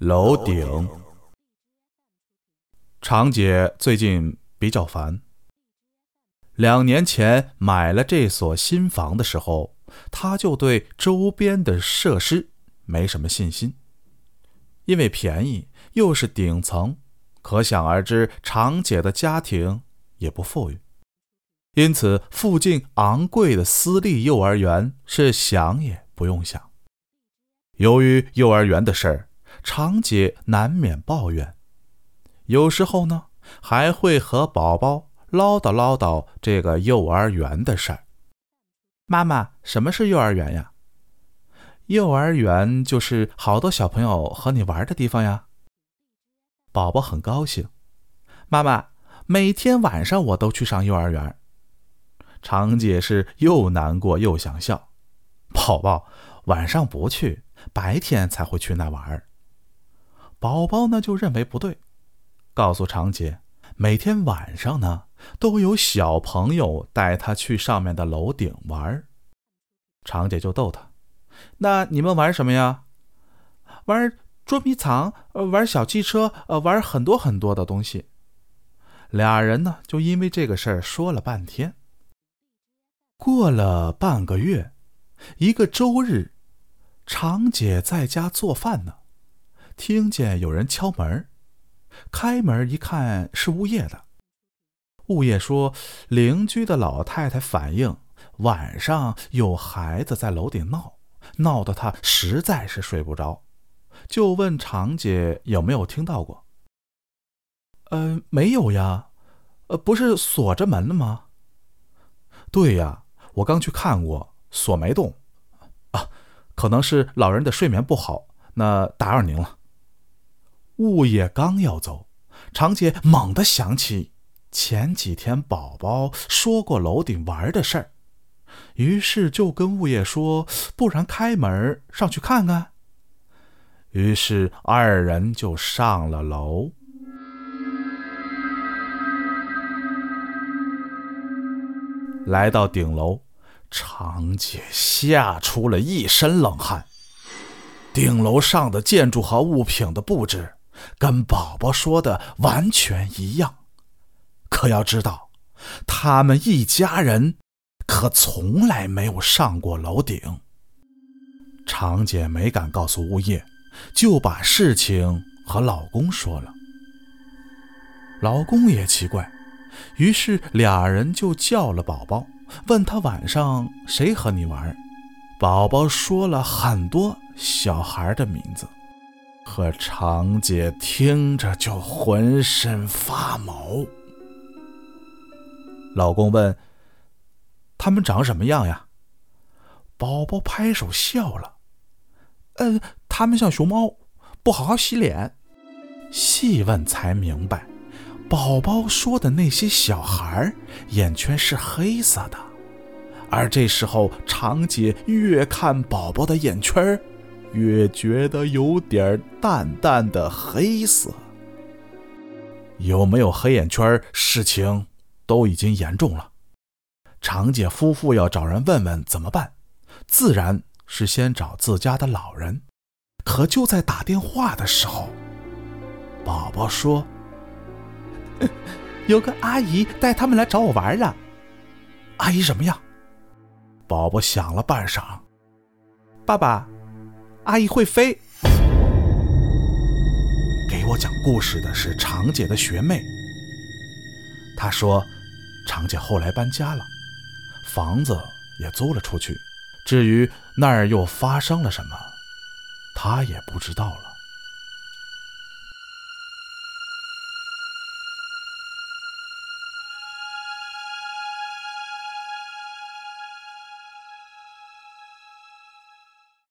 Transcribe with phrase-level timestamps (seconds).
[0.00, 0.88] 楼顶。
[3.02, 5.20] 常姐最近比较烦。
[6.54, 9.76] 两年前买了这所新房的时候，
[10.10, 12.48] 她就对周边的设施
[12.86, 13.74] 没什么信心，
[14.86, 16.96] 因为便宜又是顶层，
[17.42, 19.82] 可想而知，常姐的家庭
[20.16, 20.80] 也不富裕，
[21.74, 26.70] 因此附近昂贵的私立幼儿园是想也不用想。
[27.76, 29.26] 由于幼儿园的事儿，
[29.62, 31.54] 常姐难免抱怨。
[32.46, 33.26] 有时候呢，
[33.62, 38.04] 还会和宝宝唠叨唠叨这个幼儿园的事儿。
[39.06, 40.72] 妈妈，什么是幼儿园呀？
[41.86, 45.46] 幼儿园就是好多小朋友和你玩的地方呀。
[46.72, 47.68] 宝宝很高兴。
[48.48, 48.86] 妈妈，
[49.26, 51.36] 每天晚上我都去上幼儿园。
[52.42, 54.90] 常姐是又难过又想笑。
[55.52, 56.06] 宝宝，
[56.44, 59.26] 晚上不去，白天才会去那玩儿。
[60.40, 61.78] 宝宝呢就认为不对。
[62.54, 63.40] 告诉常姐，
[63.76, 65.04] 每天晚上呢
[65.38, 69.04] 都有小朋友带他去上面的楼顶玩。
[70.04, 70.90] 常姐就逗他
[71.58, 72.84] ：“那你们玩什么呀？
[73.84, 78.06] 玩捉迷藏，玩小汽车，呃，玩很多很多的东西。”
[79.10, 81.74] 俩人呢就因为这个事儿说了半天。
[83.18, 84.72] 过了半个月，
[85.36, 86.32] 一个周日，
[87.04, 88.99] 常姐在家做饭呢，
[89.76, 91.28] 听见有人敲门。
[92.12, 94.04] 开门一看是物业的，
[95.08, 95.74] 物业说
[96.08, 97.96] 邻居的老太太反映
[98.38, 100.98] 晚上有孩子在楼顶闹，
[101.38, 103.42] 闹得她实在是睡不着，
[104.08, 106.46] 就问常姐有没有听到过。
[107.90, 109.08] 呃，没有呀，
[109.66, 111.24] 呃，不是锁着门了吗？
[112.52, 113.02] 对呀，
[113.34, 115.12] 我刚去看过，锁没动。
[115.90, 116.08] 啊，
[116.54, 119.58] 可能是老人的睡眠不好，那打扰您了。
[120.80, 122.06] 物业刚要走，
[122.54, 124.12] 常姐猛地想起
[124.50, 127.90] 前几天宝宝说过楼顶玩的事儿，
[128.76, 132.68] 于是就跟物业说：“不然开门上去看看。”
[133.92, 136.72] 于是二人就上了楼。
[142.24, 143.20] 来到顶楼，
[143.70, 146.86] 常姐吓出了一身冷汗。
[147.92, 150.54] 顶楼上的建筑和物品的布置。
[150.98, 153.56] 跟宝宝说的完全一样，
[154.48, 155.30] 可要知道，
[155.86, 157.36] 他们一家人
[157.86, 160.40] 可从来没有上过楼顶。
[161.66, 163.44] 常姐没敢告诉物业，
[163.94, 166.52] 就把事情和老公说了。
[168.20, 169.30] 老公也奇怪，
[169.96, 172.26] 于是俩人就叫了宝宝，
[172.66, 174.76] 问他晚上谁和你玩。
[175.38, 178.68] 宝宝说了很多小孩的名字。
[179.44, 183.84] 可常姐听着就浑身发毛。
[185.94, 186.56] 老公问
[187.76, 188.86] ：“他们长什么样呀？”
[189.98, 191.56] 宝宝拍手笑了
[192.56, 193.96] ：“呃，他们像熊猫，
[194.42, 195.36] 不好好洗脸。”
[196.12, 197.66] 细问才明白，
[198.28, 200.52] 宝宝说的那些小孩
[200.88, 202.38] 眼圈是黑色的，
[203.30, 207.00] 而这时候常姐越看宝宝的眼圈儿
[207.52, 211.10] 越觉得有点淡淡的黑色。
[212.78, 214.00] 有没有黑眼圈？
[214.12, 214.86] 事情
[215.26, 216.30] 都已经严重了。
[217.20, 219.52] 常姐夫妇要找人问问怎么办，
[220.06, 222.62] 自然是先找自家的老人。
[223.24, 225.10] 可就在打电话的时候，
[226.24, 227.06] 宝宝说
[229.06, 231.14] ：“有个阿姨带他们来找我玩了。”
[232.16, 232.78] 阿姨什么样？
[233.86, 235.18] 宝宝想了半晌，
[236.24, 236.66] 爸爸。
[237.50, 238.16] 阿姨会飞。
[240.68, 243.02] 给我讲故事的是常姐的学妹。
[244.56, 245.04] 她说，
[245.66, 246.84] 常姐后来搬家了，
[247.64, 248.16] 房子
[248.60, 249.36] 也租了出去。
[249.84, 251.96] 至于那儿又发生了什么，
[252.94, 254.09] 她也不知道了。